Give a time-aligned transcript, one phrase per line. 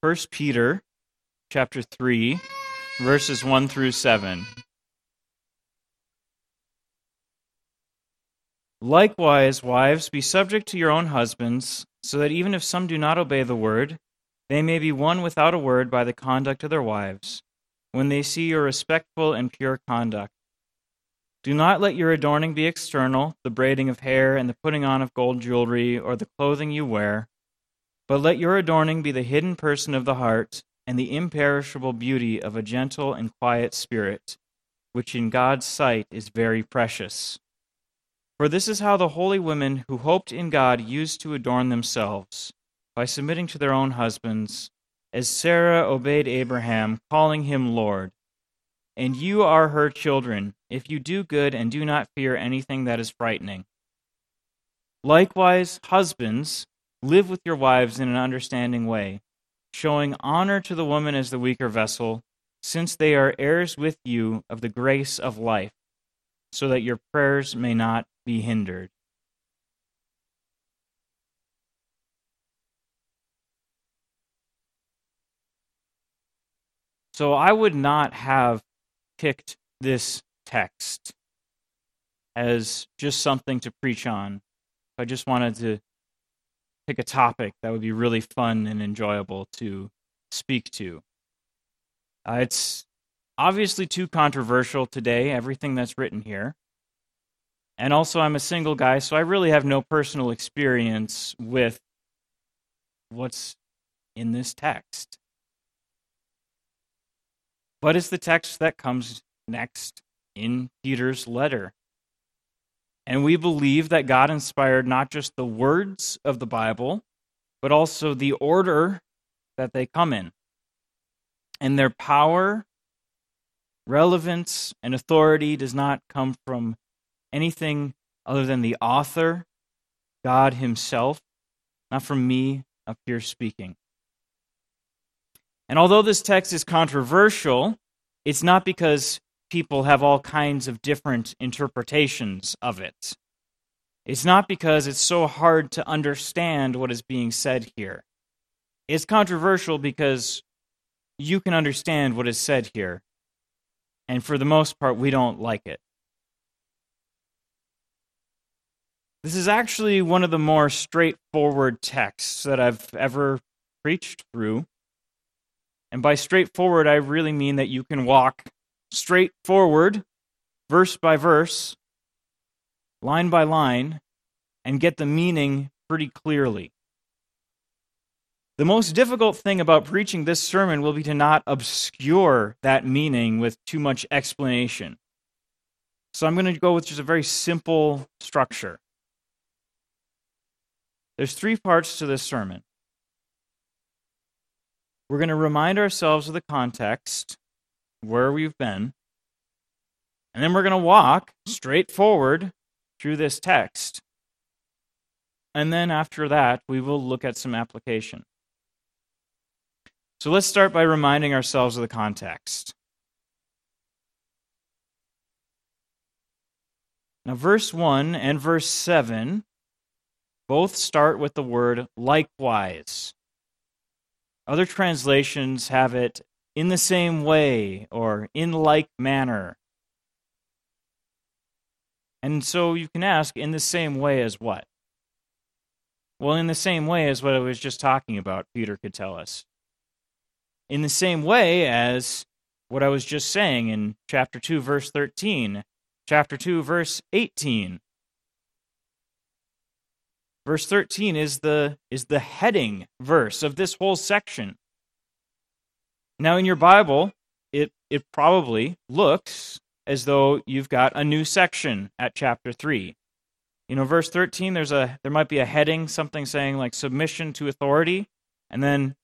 [0.00, 0.80] 1 Peter
[1.50, 2.38] chapter 3
[3.00, 4.46] verses 1 through 7.
[8.80, 13.18] Likewise, wives, be subject to your own husbands, so that even if some do not
[13.18, 13.98] obey the word,
[14.48, 17.42] they may be won without a word by the conduct of their wives,
[17.90, 20.32] when they see your respectful and pure conduct.
[21.42, 25.02] Do not let your adorning be external, the braiding of hair and the putting on
[25.02, 27.27] of gold jewelry or the clothing you wear,
[28.08, 32.42] but let your adorning be the hidden person of the heart and the imperishable beauty
[32.42, 34.38] of a gentle and quiet spirit,
[34.94, 37.38] which in God's sight is very precious.
[38.38, 42.52] For this is how the holy women who hoped in God used to adorn themselves,
[42.96, 44.70] by submitting to their own husbands,
[45.12, 48.12] as Sarah obeyed Abraham, calling him Lord.
[48.96, 52.98] And you are her children, if you do good and do not fear anything that
[52.98, 53.66] is frightening.
[55.04, 56.66] Likewise, husbands,
[57.02, 59.20] live with your wives in an understanding way,
[59.72, 62.22] showing honor to the woman as the weaker vessel,
[62.62, 65.72] since they are heirs with you of the grace of life,
[66.52, 68.90] so that your prayers may not be hindered.
[77.14, 78.62] So I would not have
[79.18, 81.12] picked this text
[82.36, 84.40] as just something to preach on.
[84.96, 85.80] I just wanted to
[86.88, 89.90] pick a topic that would be really fun and enjoyable to
[90.30, 91.02] speak to.
[92.26, 92.86] Uh, it's
[93.36, 96.54] obviously too controversial today, everything that's written here.
[97.76, 101.78] And also, I'm a single guy, so I really have no personal experience with
[103.10, 103.54] what's
[104.16, 105.18] in this text.
[107.82, 110.00] But it's the text that comes next
[110.34, 111.74] in Peter's letter.
[113.08, 117.00] And we believe that God inspired not just the words of the Bible,
[117.62, 119.00] but also the order
[119.56, 120.30] that they come in.
[121.58, 122.66] And their power,
[123.86, 126.76] relevance, and authority does not come from
[127.32, 127.94] anything
[128.26, 129.46] other than the author,
[130.22, 131.18] God Himself,
[131.90, 133.74] not from me up here speaking.
[135.66, 137.76] And although this text is controversial,
[138.26, 139.18] it's not because
[139.50, 143.14] people have all kinds of different interpretations of it.
[144.06, 148.04] It's not because it's so hard to understand what is being said here.
[148.88, 150.42] It's controversial because
[151.18, 153.02] you can understand what is said here.
[154.08, 155.78] And for the most part, we don't like it.
[159.22, 163.40] This is actually one of the more straightforward texts that I've ever
[163.82, 164.64] preached through.
[165.92, 168.44] And by straightforward, I really mean that you can walk
[168.92, 170.04] straight forward,
[170.70, 171.76] verse by verse,
[173.02, 174.00] line by line,
[174.64, 176.72] and get the meaning pretty clearly.
[178.58, 183.38] The most difficult thing about preaching this sermon will be to not obscure that meaning
[183.38, 184.98] with too much explanation.
[186.12, 188.80] So I'm going to go with just a very simple structure.
[191.16, 192.62] There's three parts to this sermon.
[195.08, 197.36] We're going to remind ourselves of the context,
[198.00, 198.92] where we've been,
[200.34, 202.52] and then we're going to walk straight forward
[203.00, 204.00] through this text.
[205.54, 208.22] And then after that, we will look at some application.
[210.20, 212.74] So let's start by reminding ourselves of the context.
[217.24, 219.44] Now, verse 1 and verse 7
[220.48, 223.12] both start with the word likewise.
[224.46, 226.22] Other translations have it
[226.58, 229.56] in the same way or in like manner.
[232.20, 234.64] And so you can ask, in the same way as what?
[236.18, 239.14] Well, in the same way as what I was just talking about, Peter could tell
[239.14, 239.44] us.
[240.68, 242.26] In the same way as
[242.68, 245.62] what I was just saying in chapter 2, verse 13,
[246.08, 247.78] chapter 2, verse 18,
[250.44, 254.56] Verse 13 is the, is the heading verse of this whole section.
[256.18, 257.12] Now, in your Bible,
[257.52, 262.96] it, it probably looks as though you've got a new section at chapter 3.
[263.68, 267.32] You know, verse 13, there's a, there might be a heading, something saying like submission
[267.34, 268.08] to authority.
[268.50, 268.96] And then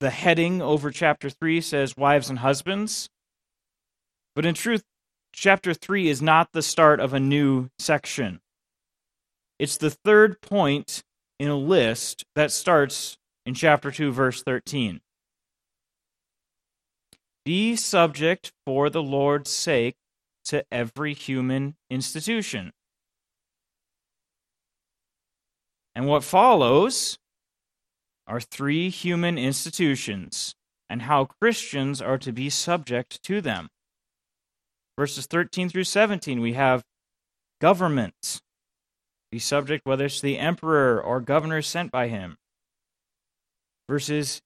[0.00, 3.08] the heading over chapter 3 says wives and husbands.
[4.34, 4.84] But in truth,
[5.32, 8.40] chapter 3 is not the start of a new section.
[9.58, 11.02] It's the third point
[11.38, 15.00] in a list that starts in chapter 2, verse 13.
[17.48, 19.96] Be subject for the Lord's sake
[20.44, 22.72] to every human institution.
[25.94, 27.16] And what follows
[28.26, 30.56] are three human institutions
[30.90, 33.68] and how Christians are to be subject to them.
[34.98, 36.82] Verses 13 through 17, we have
[37.62, 38.42] government.
[39.32, 42.36] Be subject whether it's the emperor or governor sent by him.
[43.88, 44.42] Verses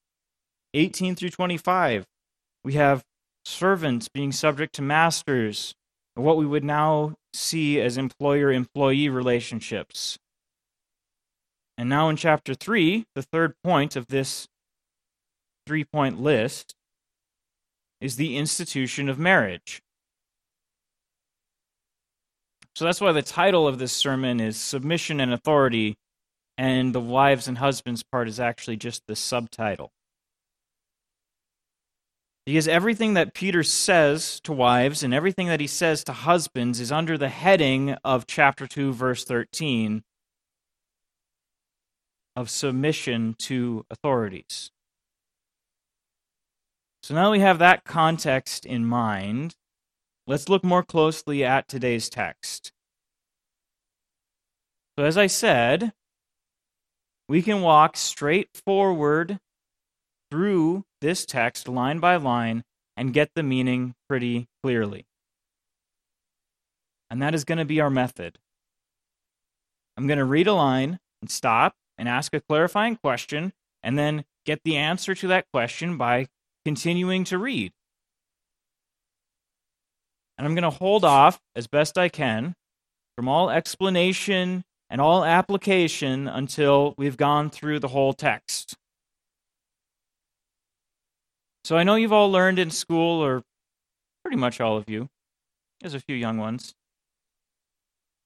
[0.74, 2.06] 18 through 25,
[2.64, 3.02] we have
[3.44, 5.74] servants being subject to masters,
[6.14, 10.18] what we would now see as employer employee relationships.
[11.78, 14.46] And now in chapter 3, the third point of this
[15.66, 16.74] three point list
[18.00, 19.80] is the institution of marriage.
[22.74, 25.96] So that's why the title of this sermon is Submission and Authority,
[26.56, 29.90] and the wives and husbands part is actually just the subtitle.
[32.44, 36.90] Because everything that Peter says to wives and everything that he says to husbands is
[36.90, 40.02] under the heading of chapter 2, verse 13
[42.34, 44.70] of submission to authorities.
[47.02, 49.54] So now we have that context in mind.
[50.26, 52.72] Let's look more closely at today's text.
[54.96, 55.92] So, as I said,
[57.28, 59.38] we can walk straight forward
[60.32, 62.64] through this text line by line
[62.96, 65.04] and get the meaning pretty clearly.
[67.10, 68.38] And that is going to be our method.
[69.94, 73.52] I'm going to read a line and stop and ask a clarifying question
[73.82, 76.28] and then get the answer to that question by
[76.64, 77.72] continuing to read.
[80.38, 82.54] And I'm going to hold off as best I can
[83.18, 88.78] from all explanation and all application until we've gone through the whole text.
[91.64, 93.42] So I know you've all learned in school, or
[94.24, 95.08] pretty much all of you,
[95.80, 96.74] there's a few young ones,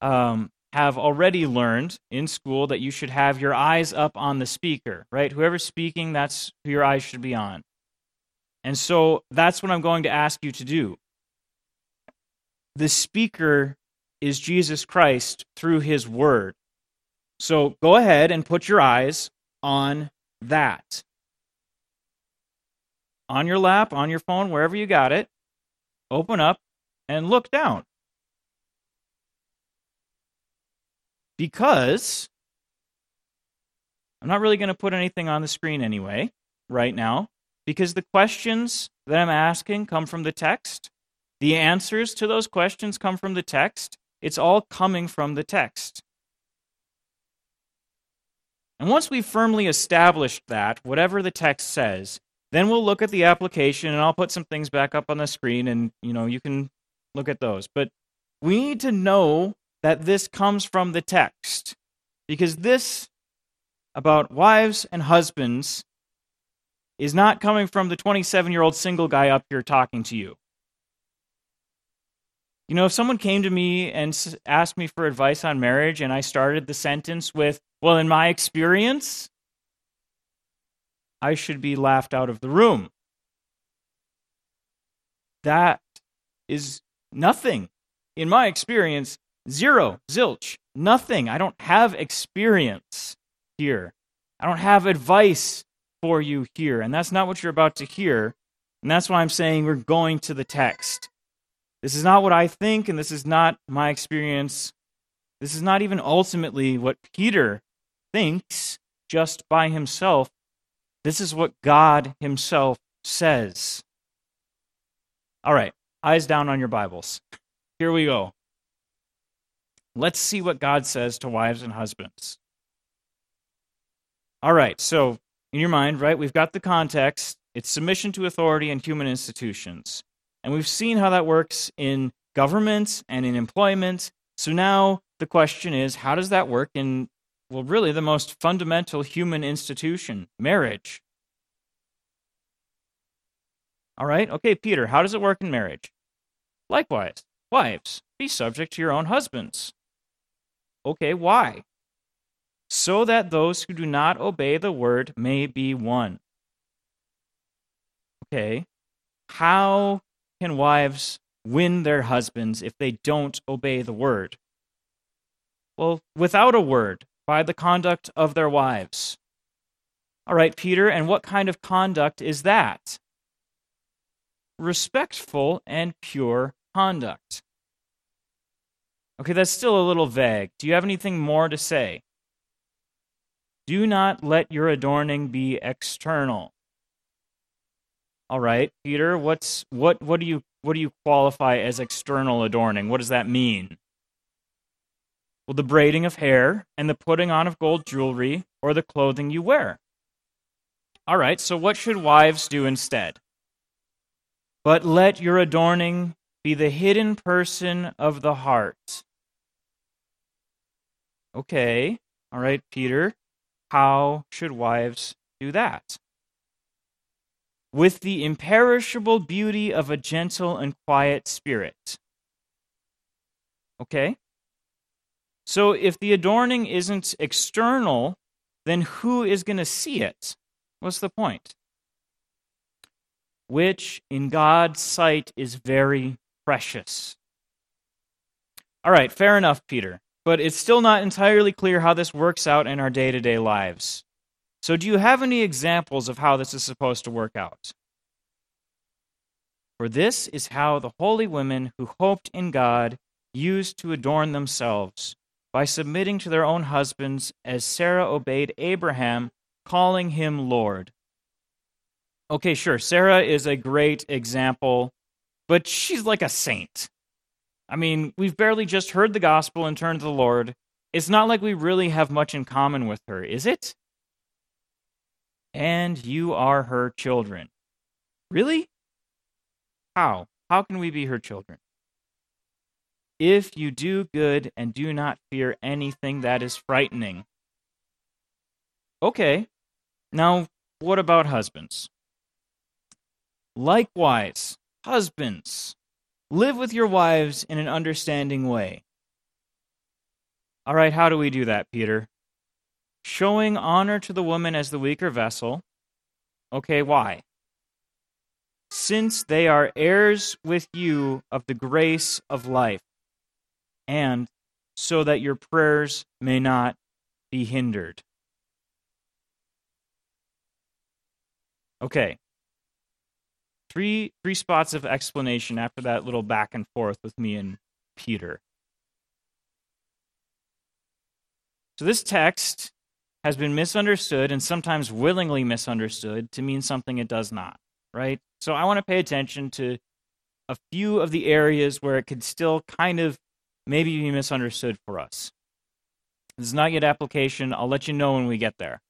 [0.01, 4.47] um, have already learned in school that you should have your eyes up on the
[4.47, 5.33] speaker, right?
[5.33, 7.63] Whoever's speaking, that's who your eyes should be on.
[8.63, 10.97] And so that's what I'm going to ask you to do.
[12.75, 13.77] The speaker
[14.21, 16.55] is Jesus Christ through his word.
[17.39, 19.31] So go ahead and put your eyes
[19.63, 20.11] on
[20.43, 21.03] that.
[23.29, 25.29] On your lap, on your phone, wherever you got it,
[26.11, 26.59] open up
[27.09, 27.85] and look down.
[31.39, 32.29] Because
[34.23, 36.31] I'm not really going to put anything on the screen anyway,
[36.69, 37.29] right now
[37.67, 40.91] because the questions that I'm asking come from the text.
[41.41, 43.99] The answers to those questions come from the text.
[44.23, 46.01] It's all coming from the text.
[48.79, 52.21] And once we've firmly established that, whatever the text says,
[52.53, 55.27] then we'll look at the application and I'll put some things back up on the
[55.27, 56.71] screen and you know you can
[57.15, 57.69] look at those.
[57.73, 57.89] But
[58.41, 61.75] we need to know that this comes from the text
[62.29, 63.09] because this
[63.95, 65.85] about wives and husbands
[66.99, 70.37] is not coming from the 27 year old single guy up here talking to you.
[72.69, 76.13] You know, if someone came to me and asked me for advice on marriage, and
[76.13, 79.31] I started the sentence with, Well, in my experience,
[81.21, 82.91] I should be laughed out of the room.
[85.45, 85.81] That
[86.49, 86.81] is
[87.13, 87.69] nothing.
[88.17, 89.19] In my experience,
[89.49, 91.29] zero, zilch, nothing.
[91.29, 93.17] I don't have experience
[93.59, 93.93] here.
[94.41, 95.65] I don't have advice
[96.03, 96.81] for you here.
[96.81, 98.35] And that's not what you're about to hear.
[98.83, 101.09] And that's why I'm saying we're going to the text.
[101.83, 104.73] This is not what I think, and this is not my experience.
[105.41, 107.63] This is not even ultimately what Peter
[108.13, 110.29] thinks just by himself.
[111.07, 113.81] This is what God himself says.
[115.45, 115.73] All right,
[116.03, 117.21] eyes down on your Bibles.
[117.79, 118.33] Here we go.
[119.95, 122.39] Let's see what God says to wives and husbands.
[124.43, 125.19] All right, so
[125.53, 126.19] in your mind, right?
[126.19, 127.37] We've got the context.
[127.55, 130.03] It's submission to authority and human institutions.
[130.43, 134.11] And we've seen how that works in government and in employment.
[134.37, 137.07] So now the question is how does that work in,
[137.51, 141.01] well, really the most fundamental human institution, marriage?
[143.99, 145.93] All right, okay, Peter, how does it work in marriage?
[146.69, 149.73] Likewise, wives, be subject to your own husbands.
[150.85, 151.63] Okay, why?
[152.69, 156.19] so that those who do not obey the word may be won.
[158.27, 158.65] Okay,
[159.31, 160.01] how
[160.41, 164.37] can wives win their husbands if they don't obey the word?
[165.79, 169.19] Well, without a word, by the conduct of their wives.
[170.27, 172.99] All right, Peter, and what kind of conduct is that?
[174.59, 177.43] Respectful and pure conduct.
[179.21, 180.51] Okay, that's still a little vague.
[180.59, 182.03] Do you have anything more to say?
[183.67, 186.53] Do not let your adorning be external.
[188.29, 192.89] All right, Peter, what's what what do you what do you qualify as external adorning?
[192.89, 193.79] What does that mean?
[195.47, 199.31] Well, the braiding of hair and the putting on of gold jewelry or the clothing
[199.31, 199.79] you wear.
[201.07, 203.21] All right, so what should wives do instead?
[204.65, 209.05] But let your adorning be the hidden person of the heart.
[211.33, 211.99] Okay,
[212.33, 213.15] all right, Peter,
[213.71, 215.97] how should wives do that?
[217.73, 221.99] With the imperishable beauty of a gentle and quiet spirit.
[223.81, 224.17] Okay?
[225.47, 228.17] So if the adorning isn't external,
[228.67, 230.35] then who is going to see it?
[230.81, 231.55] What's the point?
[233.47, 237.17] Which in God's sight is very precious.
[238.85, 240.01] All right, fair enough, Peter.
[240.25, 243.39] But it's still not entirely clear how this works out in our day to day
[243.39, 244.03] lives.
[244.63, 247.71] So, do you have any examples of how this is supposed to work out?
[249.79, 252.97] For this is how the holy women who hoped in God
[253.33, 255.15] used to adorn themselves
[255.57, 259.31] by submitting to their own husbands, as Sarah obeyed Abraham,
[259.65, 260.93] calling him Lord.
[262.31, 264.91] Okay, sure, Sarah is a great example,
[265.49, 266.91] but she's like a saint.
[267.71, 270.55] I mean, we've barely just heard the gospel and turned to the Lord.
[270.93, 273.75] It's not like we really have much in common with her, is it?
[275.55, 277.49] And you are her children.
[278.31, 278.67] Really?
[279.95, 280.27] How?
[280.51, 281.57] How can we be her children?
[283.19, 287.25] If you do good and do not fear anything that is frightening.
[289.03, 289.47] Okay,
[290.13, 290.47] now
[290.81, 291.89] what about husbands?
[293.55, 295.77] Likewise, husbands,
[296.31, 298.83] live with your wives in an understanding way.
[300.67, 302.09] All right, how do we do that, Peter?
[303.05, 305.63] Showing honor to the woman as the weaker vessel.
[306.53, 307.23] Okay, why?
[308.71, 312.81] Since they are heirs with you of the grace of life
[313.89, 314.29] and
[314.77, 316.77] so that your prayers may not
[317.31, 318.03] be hindered.
[321.83, 322.19] Okay.
[323.71, 327.59] Three three spots of explanation after that little back and forth with me and
[327.97, 328.41] Peter.
[331.79, 332.73] So this text
[333.23, 337.59] has been misunderstood and sometimes willingly misunderstood to mean something it does not,
[337.93, 338.19] right?
[338.41, 339.77] So I want to pay attention to
[340.49, 343.19] a few of the areas where it could still kind of
[343.67, 345.33] maybe be misunderstood for us.
[346.39, 347.53] This is not yet application.
[347.53, 348.81] I'll let you know when we get there.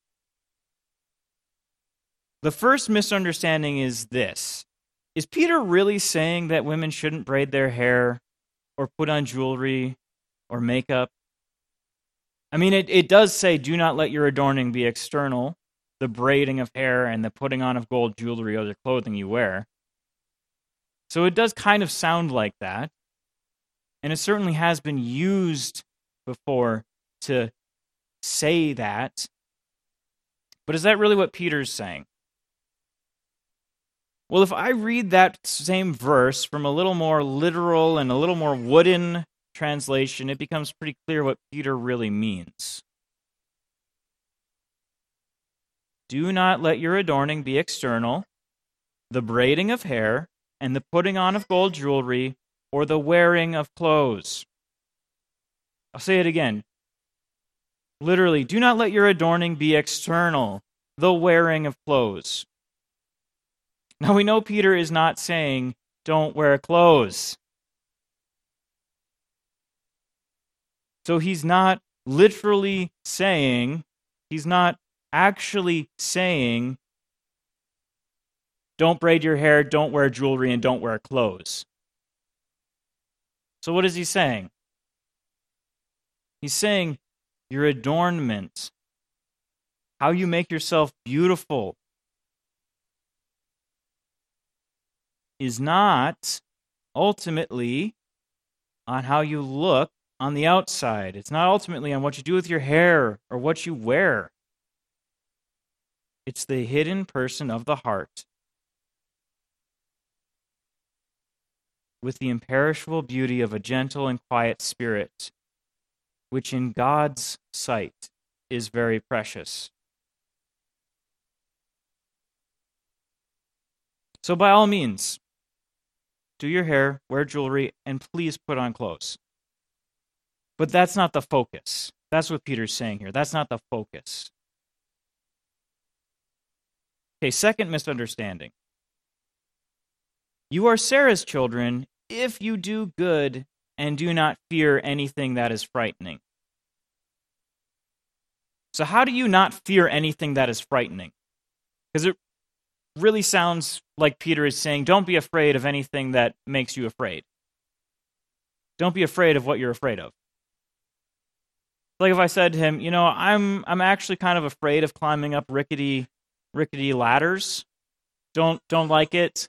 [2.43, 4.65] The first misunderstanding is this
[5.15, 8.21] Is Peter really saying that women shouldn't braid their hair
[8.77, 9.97] or put on jewelry
[10.49, 11.11] or makeup?
[12.53, 15.57] I mean, it, it does say, do not let your adorning be external,
[15.99, 19.29] the braiding of hair and the putting on of gold jewelry or the clothing you
[19.29, 19.67] wear.
[21.11, 22.91] So it does kind of sound like that.
[24.07, 25.83] And it certainly has been used
[26.27, 26.85] before
[27.23, 27.51] to
[28.23, 29.27] say that.
[30.65, 32.05] But is that really what Peter's saying?
[34.31, 38.37] Well, if I read that same verse from a little more literal and a little
[38.37, 39.25] more wooden
[39.57, 42.85] translation, it becomes pretty clear what Peter really means.
[46.09, 48.23] Do not let your adorning be external,
[49.11, 50.29] the braiding of hair,
[50.61, 52.37] and the putting on of gold jewelry,
[52.77, 54.45] or the wearing of clothes.
[55.95, 56.63] I'll say it again.
[58.03, 60.61] Literally, do not let your adorning be external,
[60.99, 62.45] the wearing of clothes.
[63.99, 67.39] Now we know Peter is not saying, don't wear clothes.
[71.07, 73.85] So he's not literally saying,
[74.29, 74.77] he's not
[75.15, 76.77] actually saying,
[78.77, 81.65] don't braid your hair, don't wear jewelry, and don't wear clothes.
[83.67, 84.51] So, what is he saying?
[86.41, 86.99] He's saying
[87.51, 88.71] your adornment,
[89.99, 91.75] how you make yourself beautiful,
[95.41, 96.41] is not
[96.95, 97.97] ultimately
[98.87, 101.17] on how you look on the outside.
[101.17, 104.31] It's not ultimately on what you do with your hair or what you wear.
[106.25, 108.27] It's the hidden person of the heart.
[112.07, 115.33] With the imperishable beauty of a gentle and quiet spirit,
[116.31, 118.11] which in God's sight
[118.49, 119.71] is very precious.
[124.23, 125.19] So, by all means,
[126.39, 129.19] do your hair, wear jewelry, and please put on clothes.
[130.59, 131.91] But that's not the focus.
[132.13, 133.11] That's what Peter's saying here.
[133.11, 134.31] That's not the focus.
[137.21, 138.53] Okay, second misunderstanding.
[140.53, 143.47] You are Sarah's children if you do good
[143.79, 146.21] and do not fear anything that is frightening.
[148.73, 151.13] So, how do you not fear anything that is frightening?
[151.93, 152.17] Because it
[152.97, 157.25] really sounds like Peter is saying, don't be afraid of anything that makes you afraid.
[158.79, 160.13] Don't be afraid of what you're afraid of.
[161.99, 164.93] Like if I said to him, you know, I'm I'm actually kind of afraid of
[164.93, 166.07] climbing up rickety
[166.53, 167.65] rickety ladders.
[168.35, 169.49] Don't don't like it.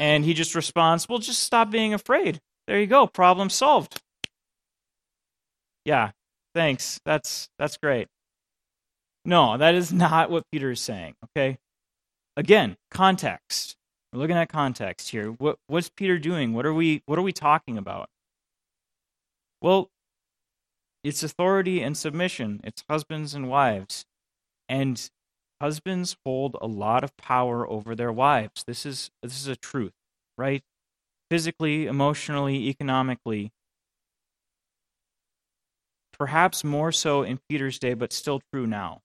[0.00, 4.00] And he just responds, "Well, just stop being afraid." There you go, problem solved.
[5.84, 6.12] Yeah,
[6.54, 7.00] thanks.
[7.04, 8.08] That's that's great.
[9.24, 11.58] No, that is not what Peter is saying, okay?
[12.36, 13.76] Again, context.
[14.12, 15.30] We're looking at context here.
[15.32, 16.54] What what's Peter doing?
[16.54, 18.08] What are we what are we talking about?
[19.62, 19.90] Well,
[21.04, 22.60] it's authority and submission.
[22.64, 24.06] It's husbands and wives.
[24.68, 25.10] And
[25.60, 28.64] husbands hold a lot of power over their wives.
[28.66, 29.92] This is this is a truth,
[30.38, 30.62] right?
[31.30, 33.52] Physically, emotionally, economically.
[36.12, 39.00] Perhaps more so in Peter's day, but still true now.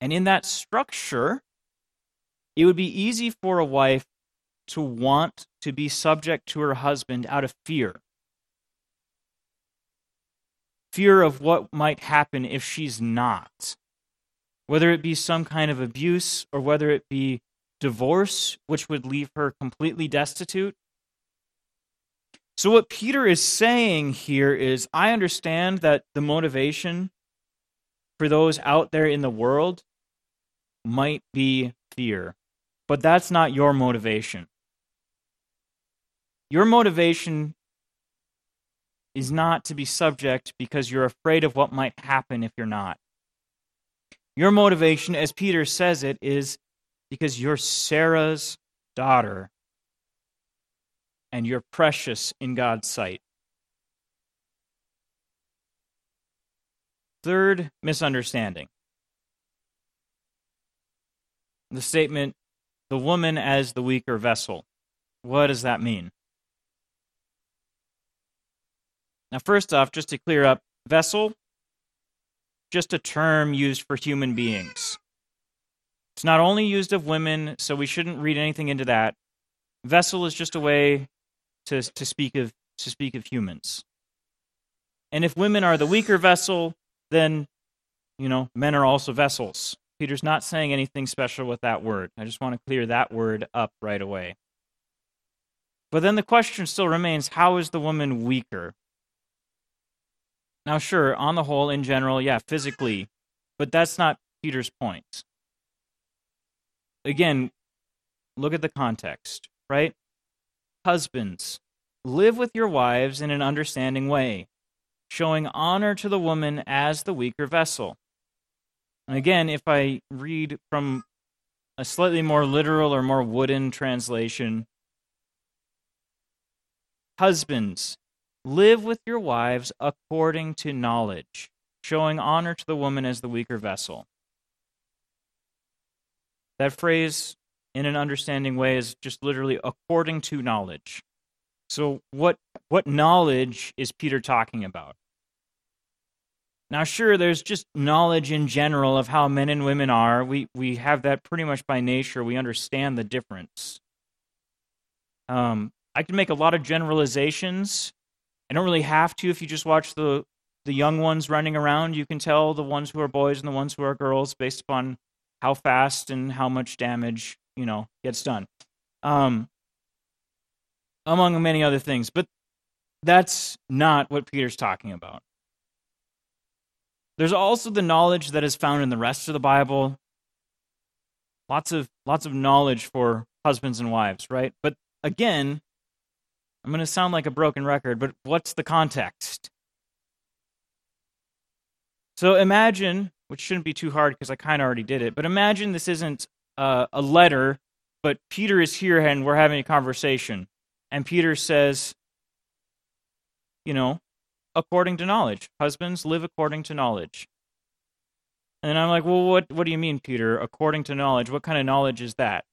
[0.00, 1.42] And in that structure,
[2.56, 4.06] it would be easy for a wife
[4.68, 8.00] to want to be subject to her husband out of fear
[10.92, 13.76] fear of what might happen if she's not.
[14.68, 17.40] Whether it be some kind of abuse or whether it be
[17.80, 20.74] divorce, which would leave her completely destitute.
[22.56, 27.10] So, what Peter is saying here is I understand that the motivation
[28.18, 29.82] for those out there in the world
[30.84, 32.34] might be fear,
[32.88, 34.48] but that's not your motivation.
[36.50, 37.54] Your motivation
[39.14, 42.98] is not to be subject because you're afraid of what might happen if you're not.
[44.38, 46.58] Your motivation, as Peter says it, is
[47.10, 48.56] because you're Sarah's
[48.94, 49.50] daughter
[51.32, 53.20] and you're precious in God's sight.
[57.24, 58.68] Third misunderstanding
[61.72, 62.34] the statement,
[62.90, 64.62] the woman as the weaker vessel.
[65.22, 66.12] What does that mean?
[69.32, 71.32] Now, first off, just to clear up, vessel,
[72.70, 74.98] just a term used for human beings.
[76.16, 79.14] It's not only used of women, so we shouldn't read anything into that.
[79.84, 81.08] Vessel is just a way
[81.66, 83.84] to, to speak of to speak of humans.
[85.10, 86.74] And if women are the weaker vessel,
[87.10, 87.46] then
[88.18, 89.76] you know, men are also vessels.
[89.98, 92.10] Peter's not saying anything special with that word.
[92.16, 94.36] I just want to clear that word up right away.
[95.90, 98.74] But then the question still remains how is the woman weaker?
[100.68, 103.08] Now, sure, on the whole, in general, yeah, physically,
[103.58, 105.24] but that's not Peter's point.
[107.06, 107.52] Again,
[108.36, 109.94] look at the context, right?
[110.84, 111.58] Husbands,
[112.04, 114.46] live with your wives in an understanding way,
[115.10, 117.96] showing honor to the woman as the weaker vessel.
[119.08, 121.04] And again, if I read from
[121.78, 124.66] a slightly more literal or more wooden translation,
[127.18, 127.96] husbands,
[128.44, 131.50] Live with your wives according to knowledge,
[131.82, 134.06] showing honor to the woman as the weaker vessel.
[136.58, 137.36] That phrase,
[137.74, 141.02] in an understanding way, is just literally according to knowledge.
[141.68, 142.36] So, what,
[142.68, 144.96] what knowledge is Peter talking about?
[146.70, 150.24] Now, sure, there's just knowledge in general of how men and women are.
[150.24, 152.22] We, we have that pretty much by nature.
[152.22, 153.80] We understand the difference.
[155.28, 157.92] Um, I can make a lot of generalizations
[158.50, 160.24] I don't really have to if you just watch the
[160.64, 161.96] the young ones running around.
[161.96, 164.60] You can tell the ones who are boys and the ones who are girls based
[164.60, 164.98] upon
[165.40, 168.46] how fast and how much damage you know gets done,
[169.02, 169.48] um,
[171.06, 172.10] among many other things.
[172.10, 172.26] But
[173.02, 175.22] that's not what Peter's talking about.
[177.18, 179.98] There's also the knowledge that is found in the rest of the Bible.
[181.48, 184.52] Lots of lots of knowledge for husbands and wives, right?
[184.62, 185.60] But again,
[186.64, 189.50] I'm going to sound like a broken record, but what's the context?
[192.16, 195.24] So imagine, which shouldn't be too hard because I kind of already did it, but
[195.24, 197.58] imagine this isn't uh, a letter,
[198.02, 200.48] but Peter is here and we're having a conversation.
[200.90, 201.94] And Peter says,
[203.64, 204.00] you know,
[204.54, 205.48] according to knowledge.
[205.60, 207.28] Husbands live according to knowledge.
[208.62, 210.38] And I'm like, well, what, what do you mean, Peter?
[210.38, 211.30] According to knowledge?
[211.30, 212.44] What kind of knowledge is that?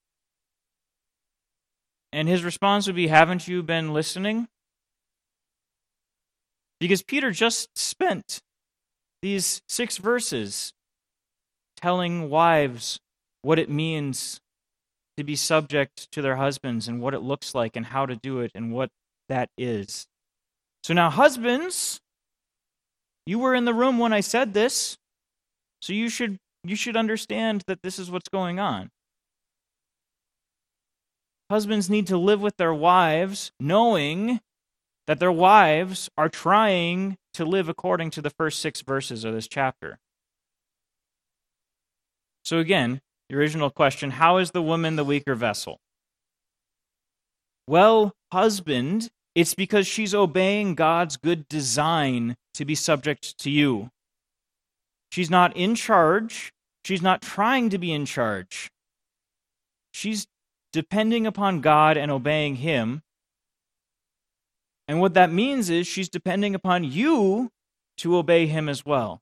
[2.11, 4.47] And his response would be, Haven't you been listening?
[6.79, 8.41] Because Peter just spent
[9.21, 10.73] these six verses
[11.77, 12.99] telling wives
[13.41, 14.39] what it means
[15.17, 18.39] to be subject to their husbands and what it looks like and how to do
[18.39, 18.89] it and what
[19.29, 20.07] that is.
[20.83, 21.99] So now, husbands,
[23.25, 24.97] you were in the room when I said this,
[25.81, 28.89] so you should you should understand that this is what's going on.
[31.49, 34.39] Husbands need to live with their wives knowing
[35.08, 39.47] that their wives are trying to live according to the first six verses of this
[39.47, 39.99] chapter.
[42.43, 45.79] So, again, the original question how is the woman the weaker vessel?
[47.67, 53.89] Well, husband, it's because she's obeying God's good design to be subject to you.
[55.12, 56.53] She's not in charge.
[56.84, 58.71] She's not trying to be in charge.
[59.91, 60.27] She's
[60.75, 63.01] depending upon God and obeying Him.
[64.89, 67.49] And what that means is she's depending upon you
[67.99, 69.21] to obey Him as well.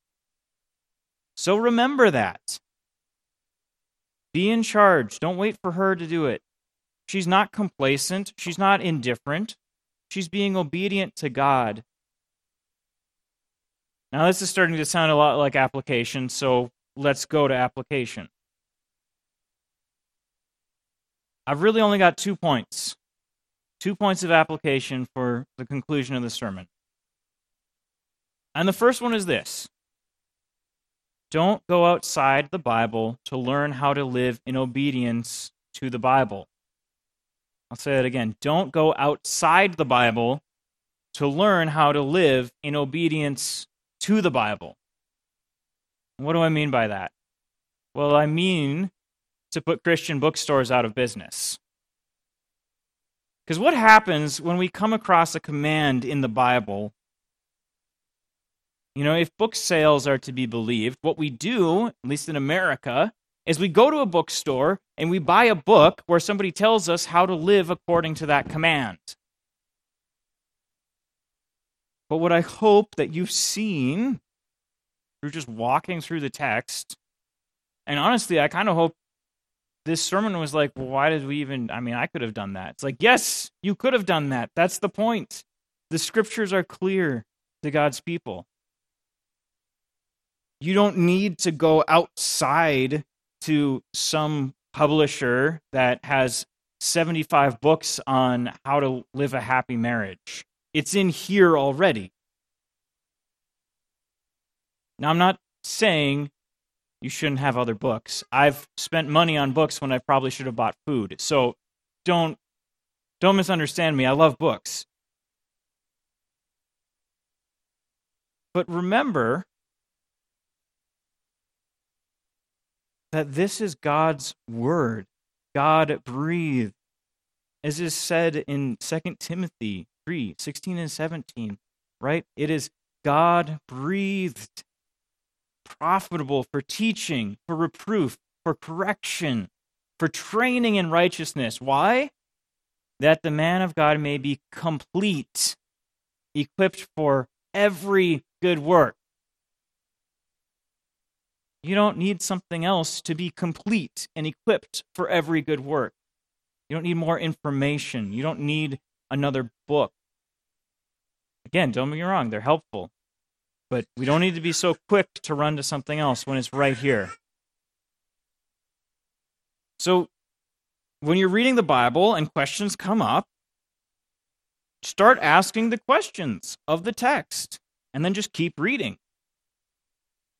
[1.37, 2.59] So remember that.
[4.33, 5.19] Be in charge.
[5.19, 6.41] Don't wait for her to do it.
[7.07, 8.33] She's not complacent.
[8.35, 9.55] She's not indifferent.
[10.09, 11.83] She's being obedient to God.
[14.11, 18.29] Now, this is starting to sound a lot like application, so let's go to application.
[21.45, 22.95] I've really only got two points.
[23.79, 26.67] Two points of application for the conclusion of the sermon.
[28.55, 29.67] And the first one is this
[31.31, 36.47] don't go outside the Bible to learn how to live in obedience to the Bible.
[37.71, 38.35] I'll say it again.
[38.39, 40.41] Don't go outside the Bible
[41.15, 43.65] to learn how to live in obedience
[44.01, 44.77] to the Bible.
[46.17, 47.11] What do I mean by that?
[47.95, 48.91] Well, I mean
[49.53, 51.57] to put Christian bookstores out of business.
[53.45, 56.93] Because what happens when we come across a command in the Bible
[58.95, 62.35] you know, if book sales are to be believed, what we do, at least in
[62.35, 63.11] America,
[63.45, 67.05] is we go to a bookstore and we buy a book where somebody tells us
[67.05, 68.99] how to live according to that command.
[72.07, 74.19] But what I hope that you've seen
[75.21, 76.95] through just walking through the text,
[77.87, 78.93] and honestly, I kind of hope
[79.85, 81.69] this sermon was like, well, why did we even?
[81.71, 82.71] I mean, I could have done that.
[82.71, 84.49] It's like, yes, you could have done that.
[84.55, 85.43] That's the point.
[85.89, 87.25] The scriptures are clear
[87.63, 88.45] to God's people.
[90.59, 93.03] You don't need to go outside
[93.41, 96.45] to some publisher that has
[96.79, 100.45] 75 books on how to live a happy marriage.
[100.73, 102.11] It's in here already.
[104.99, 106.29] Now, I'm not saying
[107.03, 108.23] you shouldn't have other books.
[108.31, 111.15] I've spent money on books when I probably should have bought food.
[111.19, 111.55] So
[112.05, 112.37] don't
[113.19, 114.05] don't misunderstand me.
[114.05, 114.85] I love books.
[118.53, 119.45] But remember
[123.11, 125.05] that this is God's word.
[125.55, 126.73] God breathed.
[127.63, 131.57] As is said in 2 Timothy 3 16 and 17,
[132.01, 132.25] right?
[132.35, 132.69] It is
[133.05, 134.63] God breathed,
[135.65, 139.49] profitable for teaching, for reproof, for correction,
[139.99, 141.61] for training in righteousness.
[141.61, 142.09] Why?
[142.99, 145.55] That the man of God may be complete,
[146.35, 148.95] equipped for every good work.
[151.63, 155.93] You don't need something else to be complete and equipped for every good work.
[156.69, 158.11] You don't need more information.
[158.11, 159.91] You don't need another book.
[161.45, 162.89] Again, don't get me wrong, they're helpful.
[163.73, 166.53] But we don't need to be so quick to run to something else when it's
[166.53, 167.09] right here.
[169.79, 170.09] So,
[170.99, 173.25] when you're reading the Bible and questions come up,
[174.83, 177.57] start asking the questions of the text
[177.95, 178.99] and then just keep reading.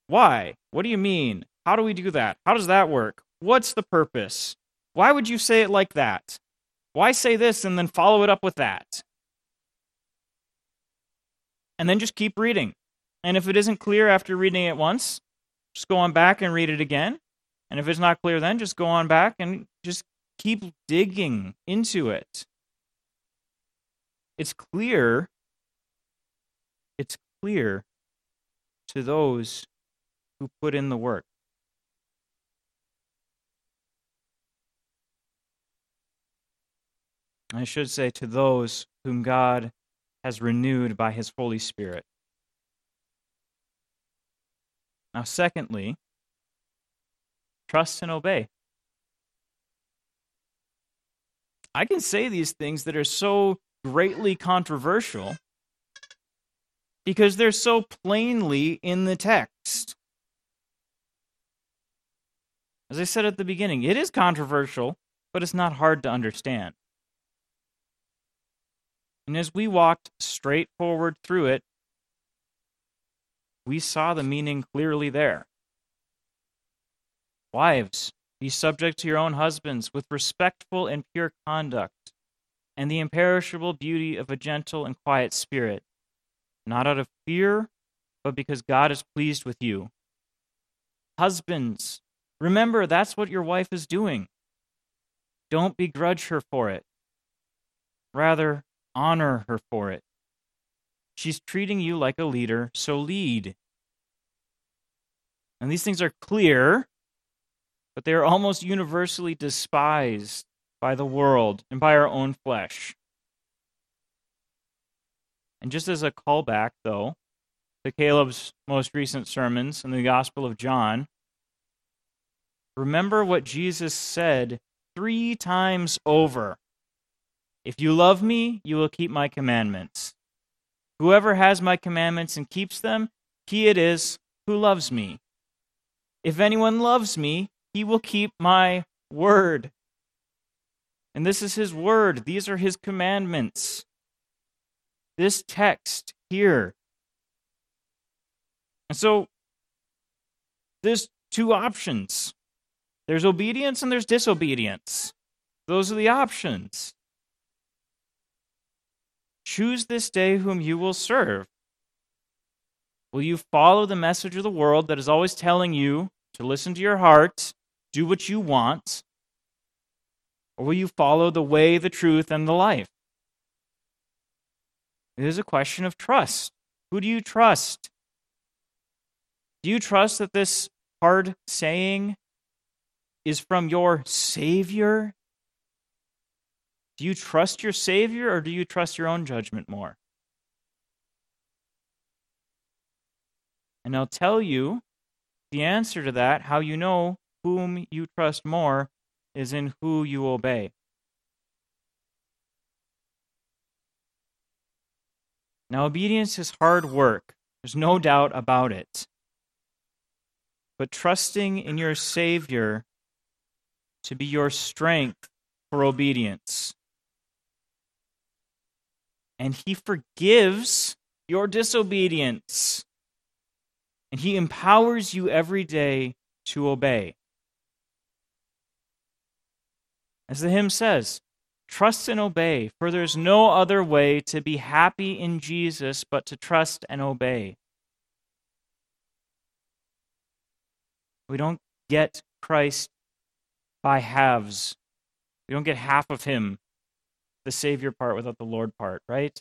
[0.05, 0.53] Why?
[0.69, 1.43] What do you mean?
[1.65, 2.37] How do we do that?
[2.45, 3.23] How does that work?
[3.39, 4.55] What's the purpose?
[4.93, 6.37] Why would you say it like that?
[6.93, 9.01] Why say this and then follow it up with that?
[11.79, 12.75] And then just keep reading.
[13.23, 15.21] And if it isn't clear after reading it once,
[15.73, 17.19] just go on back and read it again.
[17.71, 20.03] And if it's not clear then, just go on back and just
[20.37, 22.45] keep digging into it.
[24.37, 25.29] It's clear.
[26.97, 27.83] It's clear
[28.89, 29.65] to those
[30.39, 31.23] who put in the work.
[37.53, 39.71] I should say to those whom God
[40.23, 42.03] has renewed by his Holy Spirit.
[45.13, 45.95] Now, secondly,
[47.67, 48.47] trust and obey.
[51.75, 55.35] I can say these things that are so greatly controversial
[57.05, 59.95] because they're so plainly in the text.
[62.89, 64.95] As I said at the beginning, it is controversial,
[65.33, 66.75] but it's not hard to understand.
[69.27, 71.63] And as we walked straight forward through it,
[73.65, 75.45] we saw the meaning clearly there.
[77.53, 82.11] Wives, be subject to your own husbands with respectful and pure conduct,
[82.75, 85.83] and the imperishable beauty of a gentle and quiet spirit,
[86.65, 87.69] not out of fear,
[88.23, 89.89] but because God is pleased with you.
[91.19, 92.01] Husbands,
[92.41, 94.27] remember that's what your wife is doing.
[95.51, 96.83] Don't begrudge her for it.
[98.13, 98.63] Rather,
[98.95, 100.01] honor her for it.
[101.15, 103.55] She's treating you like a leader, so lead.
[105.61, 106.87] And these things are clear,
[107.95, 110.45] but they are almost universally despised
[110.81, 112.95] by the world and by our own flesh.
[115.61, 117.15] And just as a callback, though,
[117.85, 121.07] to Caleb's most recent sermons in the Gospel of John,
[122.75, 124.59] remember what Jesus said
[124.95, 126.57] three times over
[127.63, 130.13] If you love me, you will keep my commandments.
[130.99, 133.09] Whoever has my commandments and keeps them,
[133.47, 135.19] he it is who loves me.
[136.23, 139.71] If anyone loves me, he will keep my word.
[141.15, 143.85] And this is his word, these are his commandments.
[145.17, 146.73] This text here.
[148.89, 149.27] And so
[150.81, 152.33] there's two options
[153.07, 155.13] there's obedience and there's disobedience.
[155.67, 156.93] Those are the options.
[159.45, 161.45] Choose this day whom you will serve.
[163.11, 166.73] Will you follow the message of the world that is always telling you to listen
[166.73, 167.53] to your heart,
[167.91, 169.03] do what you want?
[170.57, 172.87] Or will you follow the way, the truth, and the life?
[175.17, 176.53] It is a question of trust.
[176.91, 177.89] Who do you trust?
[179.61, 180.69] Do you trust that this
[181.01, 182.15] hard saying
[183.25, 185.13] is from your Savior?
[186.97, 189.97] Do you trust your Savior or do you trust your own judgment more?
[193.83, 194.81] And I'll tell you
[195.51, 198.89] the answer to that, how you know whom you trust more,
[199.35, 200.71] is in who you obey.
[205.69, 207.33] Now, obedience is hard work.
[207.61, 209.07] There's no doubt about it.
[210.77, 212.83] But trusting in your Savior
[214.03, 215.27] to be your strength
[215.71, 216.73] for obedience.
[219.43, 220.95] And He forgives
[221.27, 222.85] your disobedience.
[224.09, 227.15] And He empowers you every day to obey.
[230.29, 231.19] As the hymn says,
[231.67, 236.37] trust and obey, for there's no other way to be happy in Jesus but to
[236.37, 237.57] trust and obey.
[241.27, 242.89] We don't get Christ
[243.81, 244.77] by halves.
[245.49, 246.59] We don't get half of him,
[247.45, 249.39] the Savior part without the Lord part, right?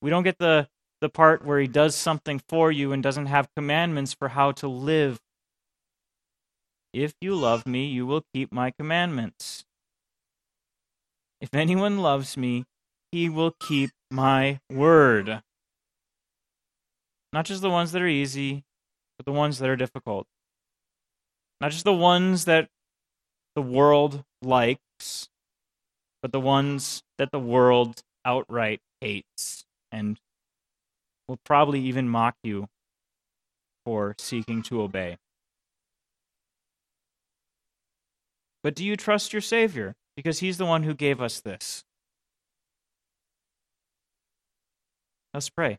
[0.00, 0.68] We don't get the,
[1.00, 4.68] the part where he does something for you and doesn't have commandments for how to
[4.68, 5.20] live.
[6.92, 9.64] If you love me, you will keep my commandments.
[11.40, 12.64] If anyone loves me,
[13.12, 15.42] he will keep my word.
[17.32, 18.64] Not just the ones that are easy,
[19.16, 20.26] but the ones that are difficult.
[21.60, 22.68] Not just the ones that
[23.54, 25.28] the world likes,
[26.22, 30.18] but the ones that the world outright hates and
[31.28, 32.68] will probably even mock you
[33.84, 35.16] for seeking to obey.
[38.62, 39.94] But do you trust your Savior?
[40.16, 41.84] Because He's the one who gave us this.
[45.32, 45.78] Let's pray.